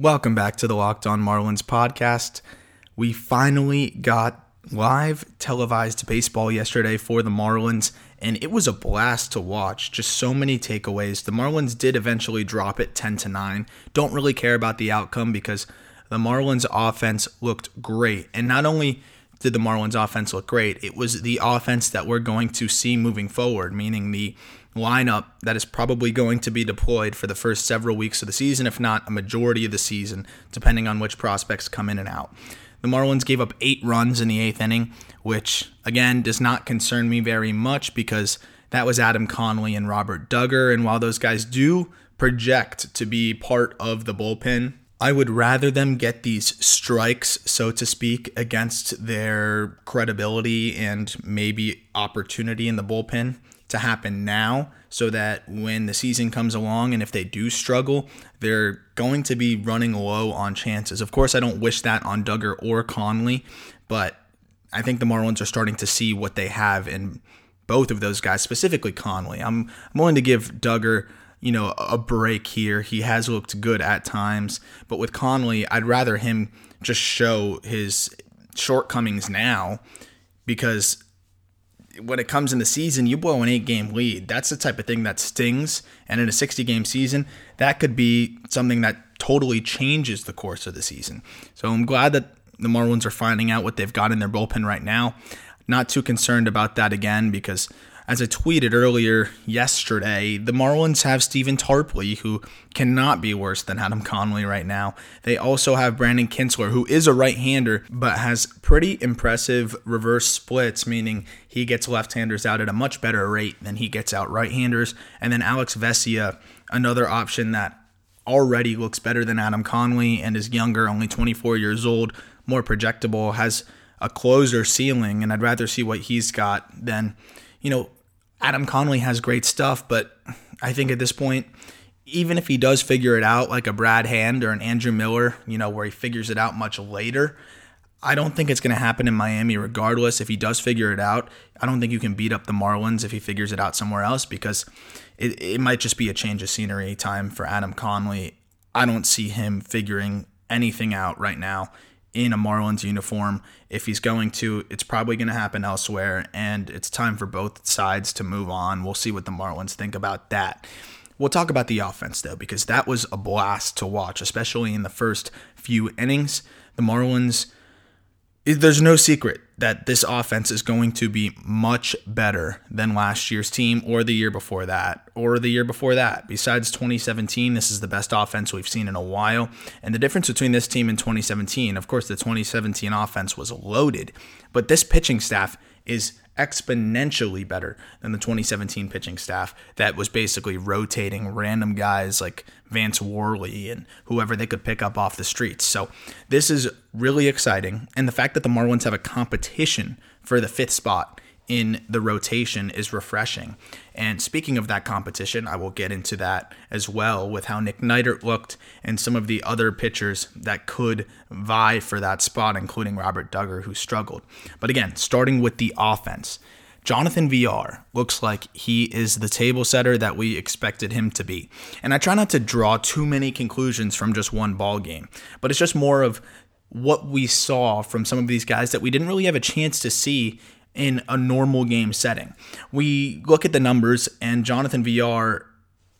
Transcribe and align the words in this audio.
Welcome 0.00 0.36
back 0.36 0.54
to 0.58 0.68
the 0.68 0.76
Locked 0.76 1.08
On 1.08 1.20
Marlins 1.20 1.60
podcast. 1.60 2.40
We 2.94 3.12
finally 3.12 3.90
got 3.90 4.48
live 4.70 5.24
televised 5.40 6.06
baseball 6.06 6.52
yesterday 6.52 6.96
for 6.96 7.20
the 7.20 7.30
Marlins, 7.30 7.90
and 8.20 8.36
it 8.40 8.52
was 8.52 8.68
a 8.68 8.72
blast 8.72 9.32
to 9.32 9.40
watch. 9.40 9.90
Just 9.90 10.12
so 10.12 10.32
many 10.32 10.56
takeaways. 10.56 11.24
The 11.24 11.32
Marlins 11.32 11.76
did 11.76 11.96
eventually 11.96 12.44
drop 12.44 12.78
it 12.78 12.94
10 12.94 13.16
to 13.16 13.28
9. 13.28 13.66
Don't 13.92 14.12
really 14.12 14.32
care 14.32 14.54
about 14.54 14.78
the 14.78 14.92
outcome 14.92 15.32
because 15.32 15.66
the 16.10 16.18
Marlins 16.18 16.64
offense 16.70 17.26
looked 17.40 17.82
great. 17.82 18.28
And 18.32 18.46
not 18.46 18.66
only 18.66 19.02
did 19.40 19.52
the 19.52 19.58
Marlins 19.58 20.00
offense 20.00 20.32
look 20.32 20.46
great, 20.46 20.78
it 20.80 20.96
was 20.96 21.22
the 21.22 21.40
offense 21.42 21.90
that 21.90 22.06
we're 22.06 22.20
going 22.20 22.50
to 22.50 22.68
see 22.68 22.96
moving 22.96 23.28
forward, 23.28 23.72
meaning 23.72 24.12
the 24.12 24.36
lineup 24.74 25.26
that 25.42 25.56
is 25.56 25.64
probably 25.64 26.10
going 26.10 26.38
to 26.40 26.50
be 26.50 26.64
deployed 26.64 27.16
for 27.16 27.26
the 27.26 27.34
first 27.34 27.66
several 27.66 27.96
weeks 27.96 28.22
of 28.22 28.26
the 28.26 28.32
season, 28.32 28.66
if 28.66 28.78
not 28.78 29.06
a 29.06 29.10
majority 29.10 29.64
of 29.64 29.70
the 29.70 29.78
season, 29.78 30.26
depending 30.52 30.86
on 30.86 30.98
which 30.98 31.18
prospects 31.18 31.68
come 31.68 31.88
in 31.88 31.98
and 31.98 32.08
out. 32.08 32.34
The 32.80 32.88
Marlins 32.88 33.24
gave 33.24 33.40
up 33.40 33.54
eight 33.60 33.80
runs 33.82 34.20
in 34.20 34.28
the 34.28 34.40
eighth 34.40 34.60
inning, 34.60 34.92
which 35.22 35.70
again 35.84 36.22
does 36.22 36.40
not 36.40 36.66
concern 36.66 37.08
me 37.08 37.20
very 37.20 37.52
much 37.52 37.94
because 37.94 38.38
that 38.70 38.86
was 38.86 39.00
Adam 39.00 39.26
Conley 39.26 39.74
and 39.74 39.88
Robert 39.88 40.30
Dugger. 40.30 40.72
And 40.72 40.84
while 40.84 40.98
those 40.98 41.18
guys 41.18 41.44
do 41.44 41.92
project 42.18 42.94
to 42.94 43.06
be 43.06 43.34
part 43.34 43.74
of 43.80 44.04
the 44.04 44.14
bullpen, 44.14 44.74
I 45.00 45.12
would 45.12 45.30
rather 45.30 45.70
them 45.70 45.96
get 45.96 46.24
these 46.24 46.64
strikes, 46.64 47.38
so 47.44 47.70
to 47.70 47.86
speak, 47.86 48.32
against 48.36 49.06
their 49.06 49.78
credibility 49.84 50.76
and 50.76 51.14
maybe 51.24 51.84
opportunity 51.94 52.68
in 52.68 52.76
the 52.76 52.82
bullpen 52.84 53.36
to 53.68 53.78
happen 53.78 54.24
now 54.24 54.70
so 54.90 55.10
that 55.10 55.48
when 55.48 55.86
the 55.86 55.94
season 55.94 56.30
comes 56.30 56.54
along 56.54 56.94
and 56.94 57.02
if 57.02 57.12
they 57.12 57.24
do 57.24 57.50
struggle, 57.50 58.08
they're 58.40 58.82
going 58.94 59.22
to 59.22 59.36
be 59.36 59.54
running 59.54 59.92
low 59.92 60.32
on 60.32 60.54
chances. 60.54 61.00
Of 61.00 61.10
course, 61.10 61.34
I 61.34 61.40
don't 61.40 61.60
wish 61.60 61.82
that 61.82 62.04
on 62.04 62.24
Dugger 62.24 62.56
or 62.62 62.82
Conley, 62.82 63.44
but 63.86 64.16
I 64.72 64.82
think 64.82 65.00
the 65.00 65.06
Marlins 65.06 65.40
are 65.40 65.46
starting 65.46 65.76
to 65.76 65.86
see 65.86 66.12
what 66.14 66.34
they 66.34 66.48
have 66.48 66.88
in 66.88 67.20
both 67.66 67.90
of 67.90 68.00
those 68.00 68.20
guys, 68.20 68.40
specifically 68.40 68.92
Conley. 68.92 69.40
I'm, 69.40 69.68
I'm 69.68 69.98
willing 69.98 70.14
to 70.14 70.22
give 70.22 70.52
Dugger, 70.52 71.06
you 71.40 71.52
know, 71.52 71.74
a 71.76 71.98
break 71.98 72.46
here. 72.46 72.80
He 72.80 73.02
has 73.02 73.28
looked 73.28 73.60
good 73.60 73.82
at 73.82 74.04
times, 74.04 74.60
but 74.88 74.98
with 74.98 75.12
Conley, 75.12 75.68
I'd 75.68 75.84
rather 75.84 76.16
him 76.16 76.50
just 76.82 77.00
show 77.00 77.60
his 77.62 78.14
shortcomings 78.54 79.28
now 79.28 79.80
because 80.46 81.04
when 82.02 82.18
it 82.18 82.28
comes 82.28 82.52
in 82.52 82.58
the 82.58 82.64
season, 82.64 83.06
you 83.06 83.16
blow 83.16 83.42
an 83.42 83.48
eight 83.48 83.64
game 83.64 83.92
lead. 83.92 84.28
That's 84.28 84.48
the 84.48 84.56
type 84.56 84.78
of 84.78 84.86
thing 84.86 85.02
that 85.02 85.18
stings. 85.18 85.82
And 86.08 86.20
in 86.20 86.28
a 86.28 86.32
60 86.32 86.64
game 86.64 86.84
season, 86.84 87.26
that 87.56 87.80
could 87.80 87.96
be 87.96 88.38
something 88.48 88.80
that 88.82 88.96
totally 89.18 89.60
changes 89.60 90.24
the 90.24 90.32
course 90.32 90.66
of 90.66 90.74
the 90.74 90.82
season. 90.82 91.22
So 91.54 91.70
I'm 91.70 91.86
glad 91.86 92.12
that 92.12 92.34
the 92.58 92.68
Marlins 92.68 93.04
are 93.04 93.10
finding 93.10 93.50
out 93.50 93.64
what 93.64 93.76
they've 93.76 93.92
got 93.92 94.12
in 94.12 94.18
their 94.18 94.28
bullpen 94.28 94.64
right 94.64 94.82
now. 94.82 95.14
Not 95.66 95.88
too 95.88 96.02
concerned 96.02 96.48
about 96.48 96.76
that 96.76 96.92
again 96.92 97.30
because 97.30 97.68
as 98.08 98.22
I 98.22 98.24
tweeted 98.24 98.72
earlier 98.72 99.28
yesterday, 99.44 100.38
the 100.38 100.52
Marlins 100.52 101.02
have 101.02 101.22
Stephen 101.22 101.58
Tarpley, 101.58 102.16
who 102.16 102.40
cannot 102.72 103.20
be 103.20 103.34
worse 103.34 103.62
than 103.62 103.78
Adam 103.78 104.00
Conley 104.00 104.46
right 104.46 104.64
now. 104.64 104.94
They 105.24 105.36
also 105.36 105.74
have 105.74 105.98
Brandon 105.98 106.26
Kintzler, 106.26 106.70
who 106.70 106.86
is 106.86 107.06
a 107.06 107.12
right 107.12 107.36
hander, 107.36 107.84
but 107.90 108.16
has 108.16 108.46
pretty 108.62 108.96
impressive 109.02 109.76
reverse 109.84 110.24
splits, 110.24 110.86
meaning 110.86 111.26
he 111.46 111.66
gets 111.66 111.86
left 111.86 112.14
handers 112.14 112.46
out 112.46 112.62
at 112.62 112.70
a 112.70 112.72
much 112.72 113.02
better 113.02 113.28
rate 113.28 113.62
than 113.62 113.76
he 113.76 113.90
gets 113.90 114.14
out 114.14 114.30
right 114.30 114.52
handers. 114.52 114.94
And 115.20 115.30
then 115.30 115.42
Alex 115.42 115.76
Vesia, 115.76 116.38
another 116.70 117.06
option 117.06 117.52
that 117.52 117.78
already 118.26 118.74
looks 118.74 118.98
better 118.98 119.22
than 119.22 119.38
Adam 119.38 119.62
Conley 119.62 120.22
and 120.22 120.34
is 120.34 120.48
younger, 120.48 120.88
only 120.88 121.08
24 121.08 121.58
years 121.58 121.84
old, 121.84 122.14
more 122.46 122.62
projectable, 122.62 123.34
has 123.34 123.64
a 124.00 124.08
closer 124.08 124.64
ceiling, 124.64 125.22
and 125.22 125.30
I'd 125.30 125.42
rather 125.42 125.66
see 125.66 125.82
what 125.82 126.00
he's 126.00 126.32
got 126.32 126.70
than, 126.74 127.14
you 127.60 127.68
know, 127.68 127.90
Adam 128.40 128.66
Conley 128.66 129.00
has 129.00 129.20
great 129.20 129.44
stuff, 129.44 129.86
but 129.88 130.16
I 130.62 130.72
think 130.72 130.90
at 130.90 130.98
this 130.98 131.12
point, 131.12 131.46
even 132.04 132.38
if 132.38 132.48
he 132.48 132.56
does 132.56 132.80
figure 132.80 133.16
it 133.16 133.22
out 133.22 133.50
like 133.50 133.66
a 133.66 133.72
Brad 133.72 134.06
Hand 134.06 134.42
or 134.44 134.50
an 134.50 134.62
Andrew 134.62 134.92
Miller, 134.92 135.36
you 135.46 135.58
know, 135.58 135.68
where 135.68 135.84
he 135.84 135.90
figures 135.90 136.30
it 136.30 136.38
out 136.38 136.54
much 136.54 136.78
later, 136.78 137.36
I 138.02 138.14
don't 138.14 138.34
think 138.34 138.48
it's 138.48 138.60
going 138.60 138.74
to 138.74 138.80
happen 138.80 139.08
in 139.08 139.14
Miami 139.14 139.56
regardless. 139.56 140.20
If 140.20 140.28
he 140.28 140.36
does 140.36 140.60
figure 140.60 140.92
it 140.92 141.00
out, 141.00 141.28
I 141.60 141.66
don't 141.66 141.80
think 141.80 141.92
you 141.92 141.98
can 141.98 142.14
beat 142.14 142.32
up 142.32 142.46
the 142.46 142.52
Marlins 142.52 143.04
if 143.04 143.10
he 143.10 143.18
figures 143.18 143.52
it 143.52 143.58
out 143.58 143.74
somewhere 143.74 144.04
else 144.04 144.24
because 144.24 144.64
it, 145.18 145.40
it 145.42 145.60
might 145.60 145.80
just 145.80 145.98
be 145.98 146.08
a 146.08 146.14
change 146.14 146.42
of 146.42 146.48
scenery 146.48 146.94
time 146.94 147.28
for 147.28 147.44
Adam 147.44 147.72
Conley. 147.72 148.38
I 148.74 148.86
don't 148.86 149.04
see 149.04 149.28
him 149.28 149.60
figuring 149.60 150.26
anything 150.48 150.94
out 150.94 151.18
right 151.18 151.38
now 151.38 151.72
in 152.14 152.32
a 152.32 152.38
Marlins 152.38 152.84
uniform. 152.84 153.42
If 153.68 153.86
he's 153.86 154.00
going 154.00 154.30
to, 154.32 154.64
it's 154.70 154.82
probably 154.82 155.16
going 155.16 155.28
to 155.28 155.34
happen 155.34 155.64
elsewhere, 155.64 156.26
and 156.32 156.70
it's 156.70 156.90
time 156.90 157.16
for 157.16 157.26
both 157.26 157.66
sides 157.66 158.12
to 158.14 158.24
move 158.24 158.50
on. 158.50 158.84
We'll 158.84 158.94
see 158.94 159.10
what 159.12 159.24
the 159.24 159.30
Marlins 159.30 159.74
think 159.74 159.94
about 159.94 160.30
that. 160.30 160.66
We'll 161.18 161.28
talk 161.28 161.50
about 161.50 161.66
the 161.66 161.80
offense, 161.80 162.22
though, 162.22 162.36
because 162.36 162.66
that 162.66 162.86
was 162.86 163.04
a 163.10 163.16
blast 163.16 163.76
to 163.78 163.86
watch, 163.86 164.20
especially 164.20 164.72
in 164.72 164.84
the 164.84 164.88
first 164.88 165.30
few 165.56 165.90
innings. 165.98 166.42
The 166.76 166.82
Marlins 166.82 167.46
there's 168.56 168.80
no 168.80 168.96
secret 168.96 169.40
that 169.58 169.86
this 169.86 170.04
offense 170.04 170.50
is 170.50 170.62
going 170.62 170.92
to 170.92 171.08
be 171.08 171.32
much 171.44 171.94
better 172.06 172.62
than 172.70 172.94
last 172.94 173.30
year's 173.30 173.50
team 173.50 173.82
or 173.84 174.04
the 174.04 174.14
year 174.14 174.30
before 174.30 174.64
that 174.64 175.10
or 175.14 175.38
the 175.38 175.50
year 175.50 175.64
before 175.64 175.94
that. 175.94 176.28
Besides 176.28 176.70
2017, 176.70 177.54
this 177.54 177.70
is 177.70 177.80
the 177.80 177.88
best 177.88 178.12
offense 178.14 178.52
we've 178.52 178.68
seen 178.68 178.88
in 178.88 178.96
a 178.96 179.02
while. 179.02 179.50
And 179.82 179.94
the 179.94 179.98
difference 179.98 180.28
between 180.28 180.52
this 180.52 180.68
team 180.68 180.88
and 180.88 180.98
2017, 180.98 181.76
of 181.76 181.88
course, 181.88 182.08
the 182.08 182.16
2017 182.16 182.92
offense 182.92 183.36
was 183.36 183.52
loaded, 183.52 184.12
but 184.52 184.68
this 184.68 184.84
pitching 184.84 185.20
staff 185.20 185.56
is 185.84 186.12
exponentially 186.38 187.46
better 187.46 187.76
than 188.00 188.12
the 188.12 188.18
2017 188.18 188.88
pitching 188.88 189.18
staff 189.18 189.54
that 189.76 189.96
was 189.96 190.08
basically 190.08 190.56
rotating 190.56 191.28
random 191.28 191.74
guys 191.74 192.20
like 192.20 192.44
Vance 192.70 193.02
Worley 193.02 193.70
and 193.70 193.86
whoever 194.04 194.36
they 194.36 194.46
could 194.46 194.64
pick 194.64 194.80
up 194.80 194.96
off 194.96 195.16
the 195.16 195.24
streets. 195.24 195.64
So 195.64 195.88
this 196.28 196.50
is 196.50 196.68
really 196.94 197.28
exciting. 197.28 197.88
And 197.96 198.06
the 198.06 198.12
fact 198.12 198.34
that 198.34 198.42
the 198.42 198.48
Marlins 198.48 198.84
have 198.84 198.94
a 198.94 198.98
competition 198.98 199.98
for 200.22 200.40
the 200.40 200.48
fifth 200.48 200.70
spot 200.70 201.20
in 201.48 201.84
the 201.88 202.00
rotation 202.00 202.70
is 202.70 202.92
refreshing. 202.92 203.56
And 203.94 204.22
speaking 204.22 204.58
of 204.58 204.68
that 204.68 204.84
competition, 204.84 205.48
I 205.48 205.56
will 205.56 205.70
get 205.70 205.90
into 205.90 206.16
that 206.16 206.54
as 206.70 206.88
well 206.88 207.28
with 207.28 207.46
how 207.46 207.58
Nick 207.58 207.80
Neidert 207.80 208.22
looked 208.22 208.56
and 208.84 209.00
some 209.00 209.16
of 209.16 209.26
the 209.26 209.42
other 209.42 209.72
pitchers 209.72 210.28
that 210.36 210.66
could 210.66 211.06
vie 211.30 211.80
for 211.80 211.98
that 212.00 212.22
spot, 212.22 212.56
including 212.56 212.96
Robert 212.96 213.32
Dugger, 213.32 213.64
who 213.64 213.74
struggled. 213.74 214.22
But 214.60 214.70
again, 214.70 214.94
starting 214.96 215.40
with 215.40 215.56
the 215.56 215.74
offense. 215.76 216.38
Jonathan 216.84 217.28
Villar 217.28 217.84
looks 217.92 218.22
like 218.22 218.46
he 218.56 218.84
is 218.84 219.16
the 219.16 219.28
table 219.28 219.64
setter 219.64 219.98
that 219.98 220.16
we 220.16 220.38
expected 220.38 220.92
him 220.92 221.10
to 221.10 221.24
be. 221.24 221.50
And 221.82 221.92
I 221.92 221.98
try 221.98 222.14
not 222.14 222.30
to 222.30 222.40
draw 222.40 222.78
too 222.78 223.04
many 223.04 223.30
conclusions 223.30 223.94
from 223.94 224.14
just 224.14 224.32
one 224.32 224.54
ball 224.54 224.78
game, 224.78 225.08
but 225.42 225.50
it's 225.50 225.60
just 225.60 225.74
more 225.74 226.02
of 226.02 226.22
what 226.70 227.06
we 227.06 227.26
saw 227.26 227.82
from 227.82 228.04
some 228.04 228.18
of 228.18 228.26
these 228.26 228.44
guys 228.44 228.72
that 228.72 228.80
we 228.80 228.90
didn't 228.90 229.08
really 229.08 229.24
have 229.24 229.34
a 229.34 229.40
chance 229.40 229.80
to 229.80 229.90
see 229.90 230.40
in 230.78 231.02
a 231.08 231.16
normal 231.16 231.64
game 231.64 231.92
setting. 231.92 232.32
We 232.72 233.22
look 233.26 233.44
at 233.44 233.52
the 233.52 233.60
numbers, 233.60 234.08
and 234.22 234.44
Jonathan 234.44 234.82
Villar, 234.82 235.44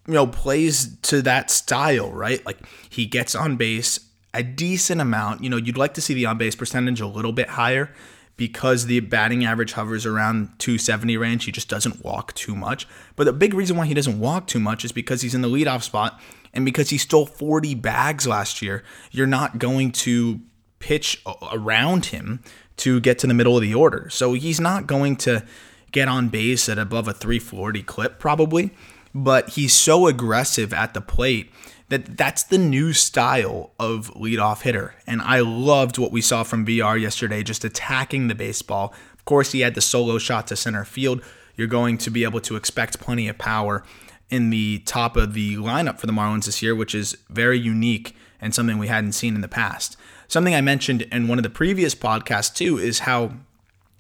you 0.07 0.15
know, 0.15 0.27
plays 0.27 0.97
to 1.03 1.21
that 1.23 1.51
style, 1.51 2.11
right? 2.11 2.45
Like 2.47 2.59
he 2.89 3.05
gets 3.05 3.35
on 3.35 3.57
base 3.57 4.01
a 4.33 4.43
decent 4.43 5.01
amount. 5.01 5.43
You 5.43 5.51
know, 5.51 5.57
you'd 5.57 5.77
like 5.77 5.95
to 5.95 6.01
see 6.01 6.15
the 6.15 6.27
on 6.27 6.39
base 6.39 6.55
percentage 6.55 7.01
a 7.01 7.07
little 7.07 7.33
bit 7.33 7.51
higher 7.51 7.93
because 8.37 8.87
the 8.87 9.01
batting 9.01 9.45
average 9.45 9.73
hovers 9.73 10.07
around 10.07 10.51
270 10.59 11.17
range. 11.17 11.45
He 11.45 11.53
just 11.53 11.69
doesn't 11.69 12.05
walk 12.05 12.33
too 12.35 12.55
much. 12.55 12.87
But 13.17 13.25
the 13.25 13.33
big 13.33 13.53
reason 13.53 13.77
why 13.77 13.87
he 13.87 13.95
doesn't 13.95 14.21
walk 14.21 14.47
too 14.47 14.61
much 14.61 14.85
is 14.85 14.93
because 14.93 15.23
he's 15.23 15.35
in 15.35 15.43
the 15.43 15.49
leadoff 15.49 15.83
spot 15.83 16.21
and 16.55 16.65
because 16.65 16.91
he 16.91 16.99
stole 16.99 17.27
40 17.27 17.75
bags 17.75 18.27
last 18.27 18.63
year. 18.63 18.85
You're 19.11 19.27
not 19.27 19.59
going 19.59 19.91
to 19.93 20.41
pitch 20.79 21.21
around 21.53 22.07
him 22.07 22.41
to 22.79 23.01
get 23.01 23.19
to 23.21 23.27
the 23.27 23.35
middle 23.35 23.57
of 23.57 23.63
the 23.63 23.75
order. 23.75 24.09
So 24.11 24.33
he's 24.33 24.61
not 24.61 24.87
going 24.87 25.17
to 25.17 25.45
get 25.93 26.09
on 26.09 26.29
base 26.29 26.69
at 26.69 26.79
above 26.79 27.09
a 27.09 27.13
340 27.13 27.83
clip 27.83 28.19
probably, 28.19 28.71
but 29.15 29.51
he's 29.51 29.73
so 29.73 30.07
aggressive 30.07 30.73
at 30.73 30.95
the 30.95 31.01
plate 31.01 31.51
that 31.89 32.17
that's 32.17 32.43
the 32.43 32.59
new 32.59 32.93
style 32.93 33.73
of 33.79 34.13
leadoff 34.15 34.63
hitter. 34.63 34.95
And 35.07 35.23
I 35.23 35.41
loved 35.41 35.99
what 35.99 36.13
we 36.13 36.21
saw 36.21 36.43
from 36.43 36.65
Villar 36.67 36.97
yesterday, 36.97 37.43
just 37.43 37.65
attacking 37.65 38.29
the 38.29 38.35
baseball. 38.35 38.93
Of 39.15 39.25
course, 39.25 39.53
he 39.53 39.61
had 39.61 39.75
the 39.75 39.81
solo 39.81 40.19
shot 40.19 40.47
to 40.49 40.57
center 40.57 40.85
field. 40.85 41.23
You're 41.57 41.67
going 41.67 41.99
to 41.99 42.11
be 42.11 42.25
able 42.25 42.41
to 42.43 42.57
expect 42.57 43.01
plenty 43.01 43.27
of 43.29 43.39
power 43.39 43.85
in 44.31 44.51
the 44.51 44.81
top 44.81 45.17
of 45.17 45.33
the 45.33 45.57
lineup 45.57 45.99
for 45.99 46.07
the 46.07 46.13
Marlins 46.13 46.45
this 46.45 46.63
year, 46.63 46.75
which 46.75 46.95
is 46.95 47.17
very 47.31 47.59
unique 47.59 48.15
and 48.41 48.55
something 48.55 48.79
we 48.79 48.89
hadn't 48.89 49.13
seen 49.13 49.35
in 49.35 49.41
the 49.41 49.49
past. 49.49 49.97
Something 50.29 50.55
I 50.55 50.61
mentioned 50.61 51.03
in 51.03 51.27
one 51.27 51.39
of 51.39 51.43
the 51.43 51.51
previous 51.51 51.95
podcasts 51.95 52.55
too 52.55 52.79
is 52.79 53.01
how 53.01 53.33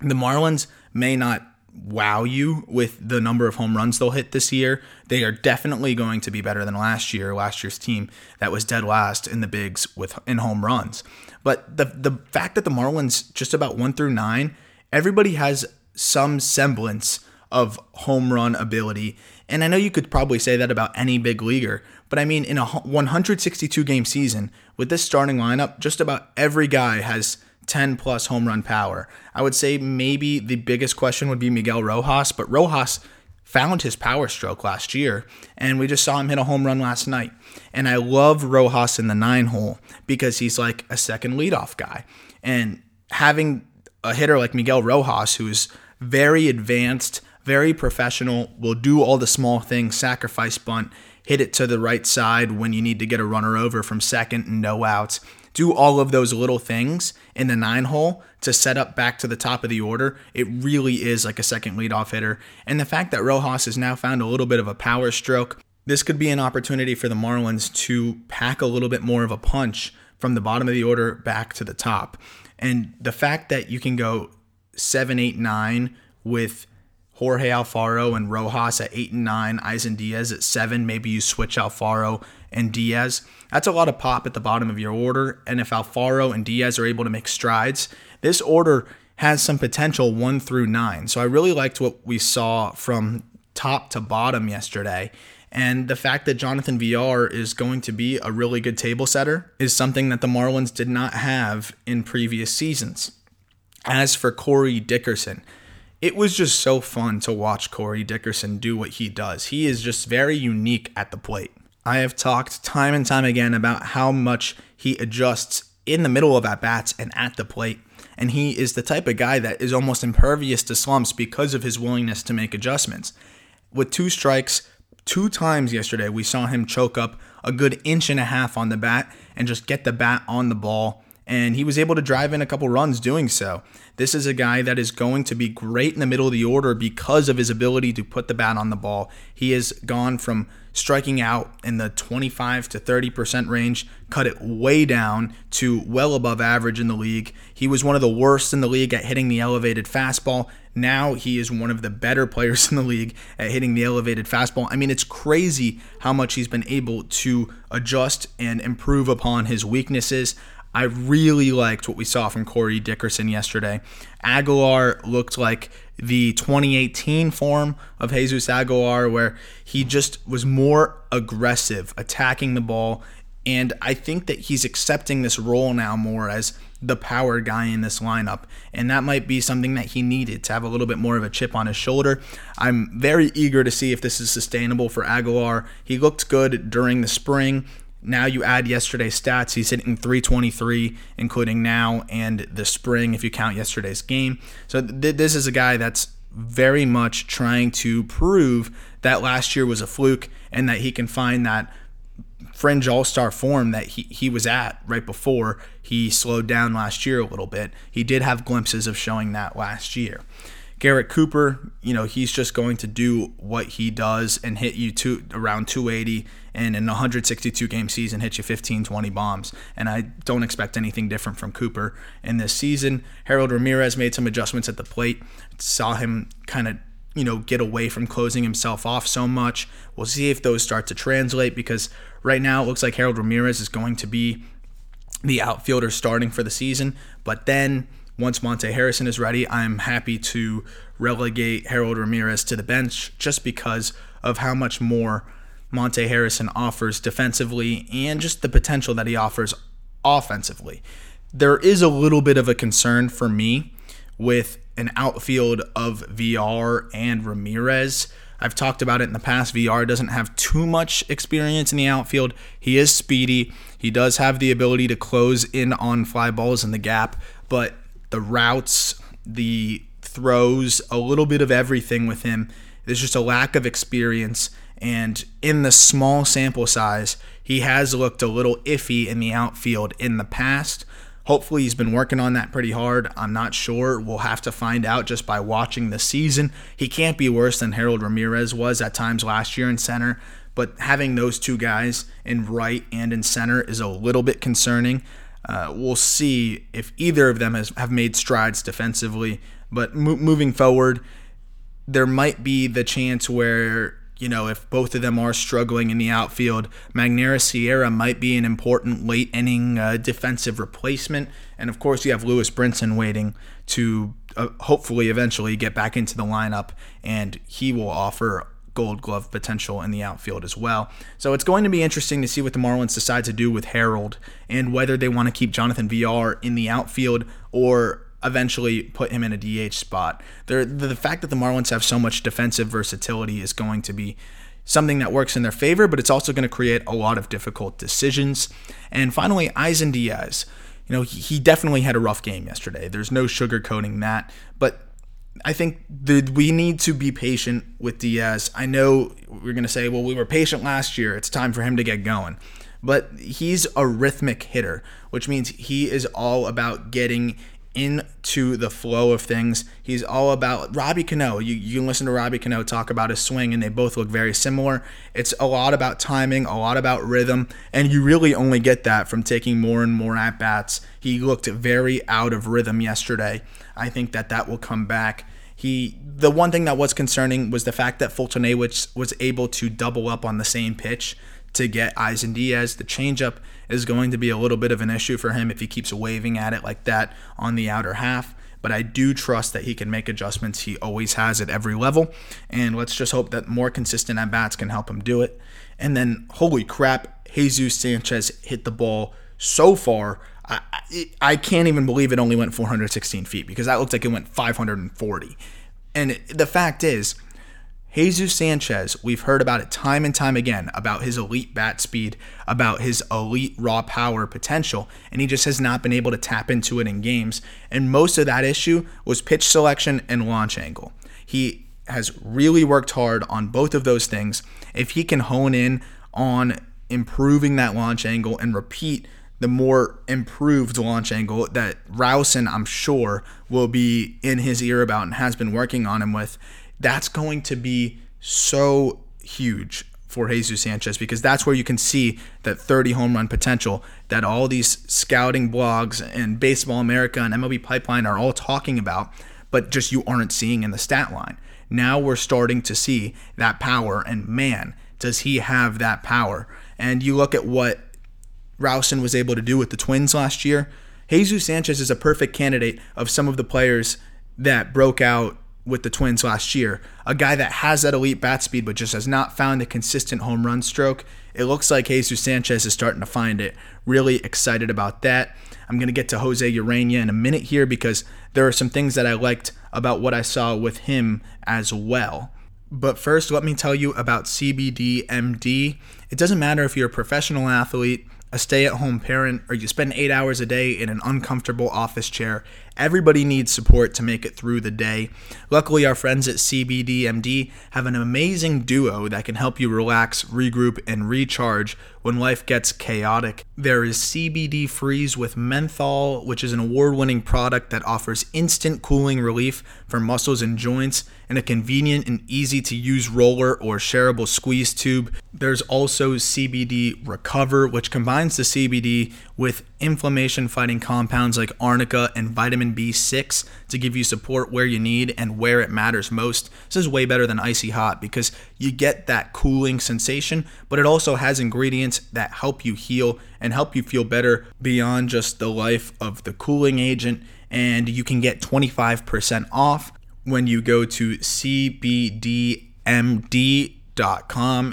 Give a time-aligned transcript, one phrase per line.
[0.00, 1.42] the Marlins may not
[1.84, 4.82] wow you with the number of home runs they'll hit this year.
[5.08, 7.34] They are definitely going to be better than last year.
[7.34, 8.10] Last year's team
[8.40, 11.02] that was dead last in the bigs with in home runs.
[11.42, 14.56] But the the fact that the Marlins just about one through nine,
[14.92, 15.64] everybody has
[15.94, 17.20] some semblance
[17.50, 19.16] of home run ability.
[19.48, 22.44] And I know you could probably say that about any big leaguer, but I mean,
[22.44, 27.96] in a 162 game season with this starting lineup, just about every guy has 10
[27.96, 29.08] plus home run power.
[29.34, 33.00] I would say maybe the biggest question would be Miguel Rojas, but Rojas
[33.44, 35.24] found his power stroke last year,
[35.56, 37.30] and we just saw him hit a home run last night.
[37.72, 42.04] And I love Rojas in the nine hole because he's like a second leadoff guy.
[42.42, 43.66] And having
[44.04, 45.68] a hitter like Miguel Rojas, who's
[46.00, 50.92] very advanced, very professional, will do all the small things, sacrifice bunt,
[51.26, 54.02] hit it to the right side when you need to get a runner over from
[54.02, 55.20] second and no outs.
[55.54, 59.26] Do all of those little things in the nine hole to set up back to
[59.26, 60.18] the top of the order.
[60.34, 62.38] It really is like a second leadoff hitter.
[62.66, 65.58] And the fact that Rojas has now found a little bit of a power stroke,
[65.86, 69.30] this could be an opportunity for the Marlins to pack a little bit more of
[69.30, 72.18] a punch from the bottom of the order back to the top.
[72.58, 74.32] And the fact that you can go
[74.76, 76.66] seven, eight, nine with
[77.18, 80.86] Jorge Alfaro and Rojas at eight and nine, Isan Diaz at seven.
[80.86, 82.22] Maybe you switch Alfaro
[82.52, 83.22] and Diaz.
[83.50, 85.42] That's a lot of pop at the bottom of your order.
[85.44, 87.88] And if Alfaro and Diaz are able to make strides,
[88.20, 88.86] this order
[89.16, 91.08] has some potential one through nine.
[91.08, 93.24] So I really liked what we saw from
[93.54, 95.10] top to bottom yesterday.
[95.50, 99.52] And the fact that Jonathan Villar is going to be a really good table setter
[99.58, 103.10] is something that the Marlins did not have in previous seasons.
[103.86, 105.42] As for Corey Dickerson,
[106.00, 109.46] it was just so fun to watch Corey Dickerson do what he does.
[109.46, 111.50] He is just very unique at the plate.
[111.84, 116.36] I have talked time and time again about how much he adjusts in the middle
[116.36, 117.80] of at bats and at the plate.
[118.16, 121.62] And he is the type of guy that is almost impervious to slumps because of
[121.62, 123.12] his willingness to make adjustments.
[123.72, 124.68] With two strikes,
[125.04, 128.68] two times yesterday, we saw him choke up a good inch and a half on
[128.68, 132.00] the bat and just get the bat on the ball and he was able to
[132.00, 133.62] drive in a couple runs doing so.
[133.96, 136.44] This is a guy that is going to be great in the middle of the
[136.44, 139.10] order because of his ability to put the bat on the ball.
[139.34, 144.84] He has gone from striking out in the 25 to 30% range, cut it way
[144.84, 147.34] down to well above average in the league.
[147.52, 150.48] He was one of the worst in the league at hitting the elevated fastball.
[150.74, 154.26] Now he is one of the better players in the league at hitting the elevated
[154.26, 154.68] fastball.
[154.70, 159.64] I mean, it's crazy how much he's been able to adjust and improve upon his
[159.64, 160.34] weaknesses.
[160.78, 163.80] I really liked what we saw from Corey Dickerson yesterday.
[164.22, 171.92] Aguilar looked like the 2018 form of Jesus Aguilar, where he just was more aggressive,
[171.96, 173.02] attacking the ball.
[173.44, 177.80] And I think that he's accepting this role now more as the power guy in
[177.80, 178.44] this lineup.
[178.72, 181.24] And that might be something that he needed to have a little bit more of
[181.24, 182.20] a chip on his shoulder.
[182.56, 185.66] I'm very eager to see if this is sustainable for Aguilar.
[185.82, 187.66] He looked good during the spring.
[188.00, 189.54] Now you add yesterday's stats.
[189.54, 194.38] He's hitting 323, including now and the spring, if you count yesterday's game.
[194.66, 198.70] So th- this is a guy that's very much trying to prove
[199.02, 201.72] that last year was a fluke and that he can find that
[202.54, 207.06] fringe all star form that he, he was at right before he slowed down last
[207.06, 207.72] year a little bit.
[207.90, 210.20] He did have glimpses of showing that last year.
[210.78, 214.92] Garrett Cooper, you know, he's just going to do what he does and hit you
[214.92, 219.88] to around 280 and in a 162 game season hit you 15 20 bombs and
[219.88, 223.04] I don't expect anything different from Cooper in this season.
[223.24, 225.20] Harold Ramirez made some adjustments at the plate.
[225.58, 226.76] Saw him kind of
[227.14, 229.68] you know get away from closing himself off so much.
[229.96, 231.90] We'll see if those start to translate because
[232.22, 234.44] right now it looks like Harold Ramirez is going to be
[235.24, 240.18] the outfielder starting for the season, but then once Monte Harrison is ready, I'm happy
[240.18, 240.64] to
[240.98, 245.24] relegate Harold Ramirez to the bench just because of how much more
[245.70, 249.54] Monte Harrison offers defensively and just the potential that he offers
[250.04, 250.82] offensively.
[251.32, 253.72] There is a little bit of a concern for me
[254.16, 258.08] with an outfield of Villar and Ramirez.
[258.40, 259.52] I've talked about it in the past.
[259.52, 262.34] Villar doesn't have too much experience in the outfield.
[262.58, 263.52] He is speedy.
[263.76, 267.16] He does have the ability to close in on fly balls in the gap,
[267.48, 267.74] but
[268.10, 272.48] the routes, the throws, a little bit of everything with him.
[272.84, 274.50] There's just a lack of experience.
[274.78, 279.92] And in the small sample size, he has looked a little iffy in the outfield
[279.98, 280.84] in the past.
[281.24, 283.12] Hopefully, he's been working on that pretty hard.
[283.14, 284.00] I'm not sure.
[284.00, 286.52] We'll have to find out just by watching the season.
[286.74, 290.18] He can't be worse than Harold Ramirez was at times last year in center,
[290.54, 295.02] but having those two guys in right and in center is a little bit concerning.
[295.44, 299.40] Uh, we'll see if either of them has, have made strides defensively.
[299.70, 301.00] But mo- moving forward,
[301.86, 305.98] there might be the chance where you know, if both of them are struggling in
[305.98, 311.28] the outfield, Magneuris Sierra might be an important late inning uh, defensive replacement.
[311.56, 316.16] And of course, you have Lewis Brinson waiting to uh, hopefully eventually get back into
[316.16, 316.70] the lineup,
[317.04, 320.88] and he will offer gold glove potential in the outfield as well.
[321.18, 323.64] So it's going to be interesting to see what the Marlins decide to do with
[323.64, 324.18] Harold
[324.48, 329.24] and whether they want to keep Jonathan Villar in the outfield or eventually put him
[329.24, 330.22] in a DH spot.
[330.46, 334.16] the, fact that the Marlins have so much defensive versatility is going to be
[334.64, 337.28] something that works in their favor, but it's also going to create a lot of
[337.28, 338.48] difficult decisions.
[338.92, 340.46] And finally, Isan Diaz.
[340.86, 342.86] You know, he definitely had a rough game yesterday.
[342.86, 344.87] There's no sugarcoating that, but
[345.44, 348.50] I think the, we need to be patient with Diaz.
[348.54, 351.16] I know we're going to say, well, we were patient last year.
[351.16, 352.38] It's time for him to get going.
[352.82, 357.36] But he's a rhythmic hitter, which means he is all about getting
[357.78, 359.64] into the flow of things.
[359.82, 361.38] He's all about Robbie Cano.
[361.38, 364.08] You, you can listen to Robbie Cano talk about his swing, and they both look
[364.08, 364.82] very similar.
[365.14, 369.08] It's a lot about timing, a lot about rhythm, and you really only get that
[369.08, 370.80] from taking more and more at bats.
[370.98, 373.42] He looked very out of rhythm yesterday.
[373.76, 375.28] I think that that will come back.
[375.54, 379.68] He the one thing that was concerning was the fact that Foltynewicz was able to
[379.68, 381.16] double up on the same pitch
[381.58, 382.76] to get Isan Diaz.
[382.76, 383.36] The changeup
[383.68, 385.92] is going to be a little bit of an issue for him if he keeps
[385.92, 388.34] waving at it like that on the outer half.
[388.60, 390.62] But I do trust that he can make adjustments.
[390.62, 392.10] He always has at every level.
[392.50, 395.38] And let's just hope that more consistent at bats can help him do it.
[395.78, 400.20] And then, holy crap, Jesus Sanchez hit the ball so far.
[400.44, 400.60] I,
[401.20, 404.28] I can't even believe it only went 416 feet because that looked like it went
[404.28, 405.36] 540.
[405.94, 407.14] And the fact is,
[407.98, 412.16] Jesus Sanchez, we've heard about it time and time again about his elite bat speed,
[412.46, 416.48] about his elite raw power potential, and he just has not been able to tap
[416.48, 417.42] into it in games.
[417.72, 420.92] And most of that issue was pitch selection and launch angle.
[421.26, 424.44] He has really worked hard on both of those things.
[424.76, 425.82] If he can hone in
[426.14, 426.56] on
[426.88, 429.08] improving that launch angle and repeat
[429.40, 435.02] the more improved launch angle that Rowson, I'm sure, will be in his ear about
[435.02, 436.38] and has been working on him with,
[436.80, 442.18] that's going to be so huge for Jesus Sanchez because that's where you can see
[442.42, 447.62] that 30 home run potential that all these scouting blogs and Baseball America and MLB
[447.62, 449.10] Pipeline are all talking about,
[449.50, 451.36] but just you aren't seeing in the stat line.
[451.68, 456.48] Now we're starting to see that power, and man, does he have that power.
[456.78, 457.80] And you look at what
[458.58, 460.70] Rowson was able to do with the Twins last year.
[461.08, 463.98] Jesus Sanchez is a perfect candidate of some of the players
[464.36, 466.80] that broke out with the Twins last year.
[467.06, 470.22] A guy that has that elite bat speed but just has not found a consistent
[470.22, 471.04] home run stroke.
[471.34, 473.54] It looks like Jesus Sanchez is starting to find it.
[473.86, 475.36] Really excited about that.
[475.68, 478.70] I'm going to get to Jose Urena in a minute here because there are some
[478.70, 482.32] things that I liked about what I saw with him as well.
[482.70, 485.78] But first, let me tell you about CBD MD.
[486.10, 489.66] It doesn't matter if you're a professional athlete, a stay at home parent, or you
[489.66, 492.44] spend eight hours a day in an uncomfortable office chair,
[492.76, 495.10] everybody needs support to make it through the day.
[495.50, 500.78] Luckily, our friends at CBDMD have an amazing duo that can help you relax, regroup,
[500.86, 503.44] and recharge when life gets chaotic.
[503.56, 508.82] There is CBD Freeze with menthol, which is an award winning product that offers instant
[508.82, 513.78] cooling relief for muscles and joints and a convenient and easy to use roller or
[513.78, 515.12] shareable squeeze tube.
[515.32, 522.30] There's also CBD Recover, which combines the CBD with inflammation fighting compounds like arnica and
[522.30, 526.50] vitamin B6 to give you support where you need and where it matters most.
[526.66, 530.86] This is way better than icy hot because you get that cooling sensation, but it
[530.86, 535.50] also has ingredients that help you heal and help you feel better beyond just the
[535.50, 537.22] life of the cooling agent.
[537.50, 539.92] And you can get 25% off
[540.24, 542.64] when you go to cbdmd.com.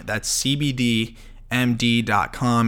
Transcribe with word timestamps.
That's 0.06 0.44
cbdmd.com 0.44 1.16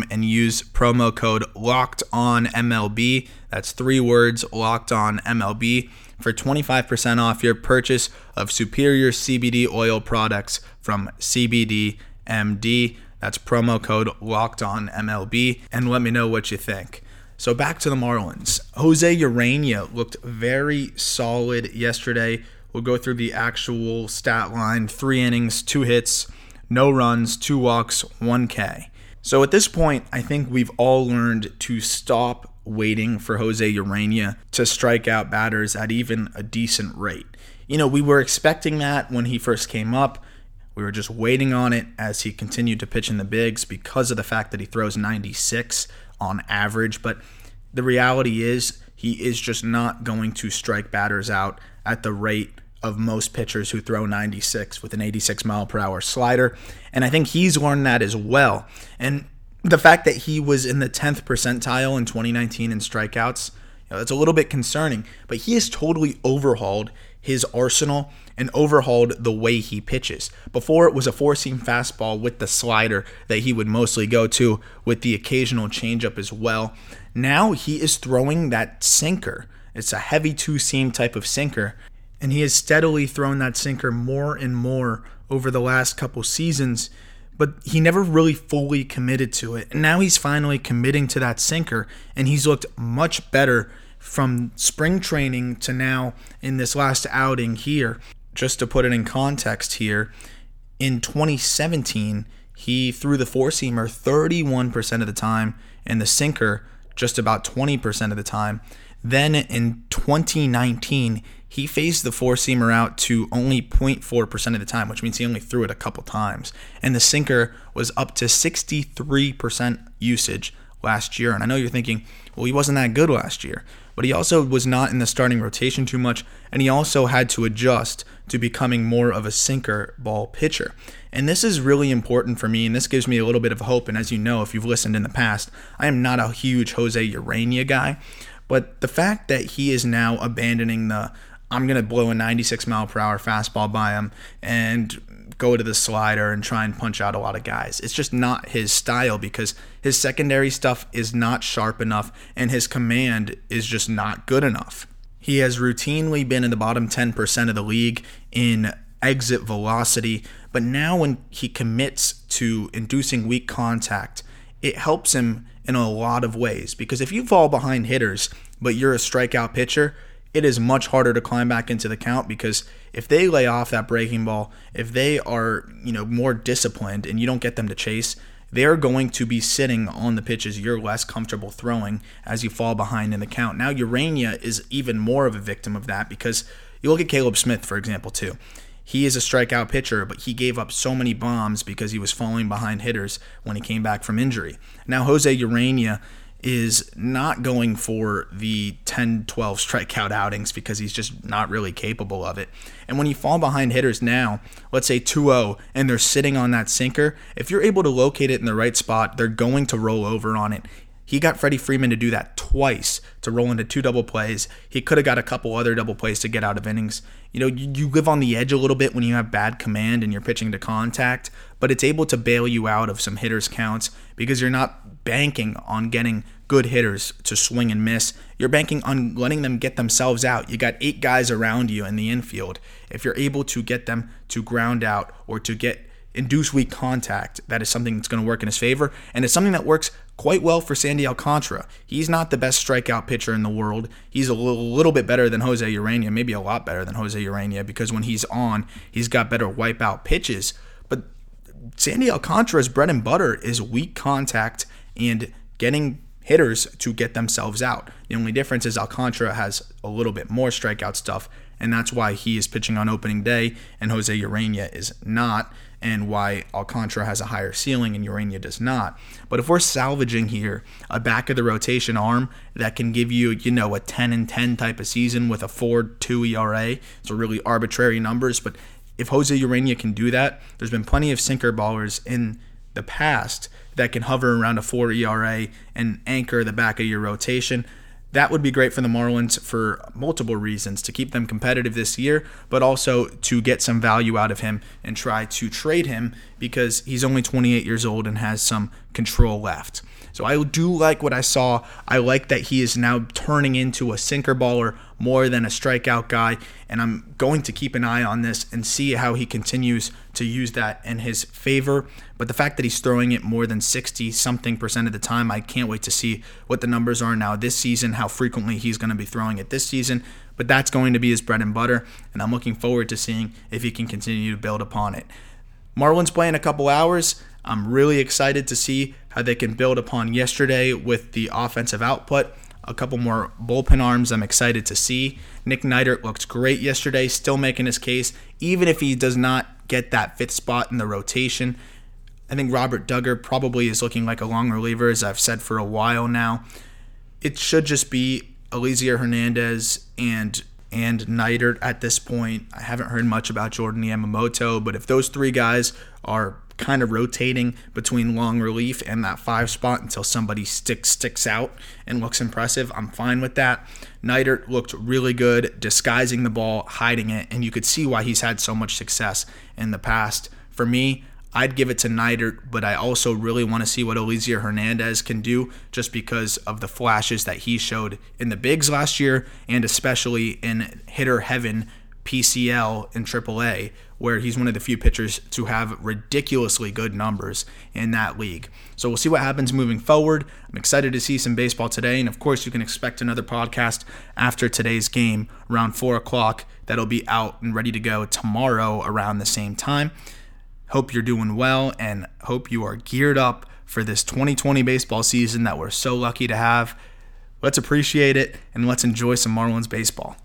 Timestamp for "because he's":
200.52-200.94, 296.40-297.04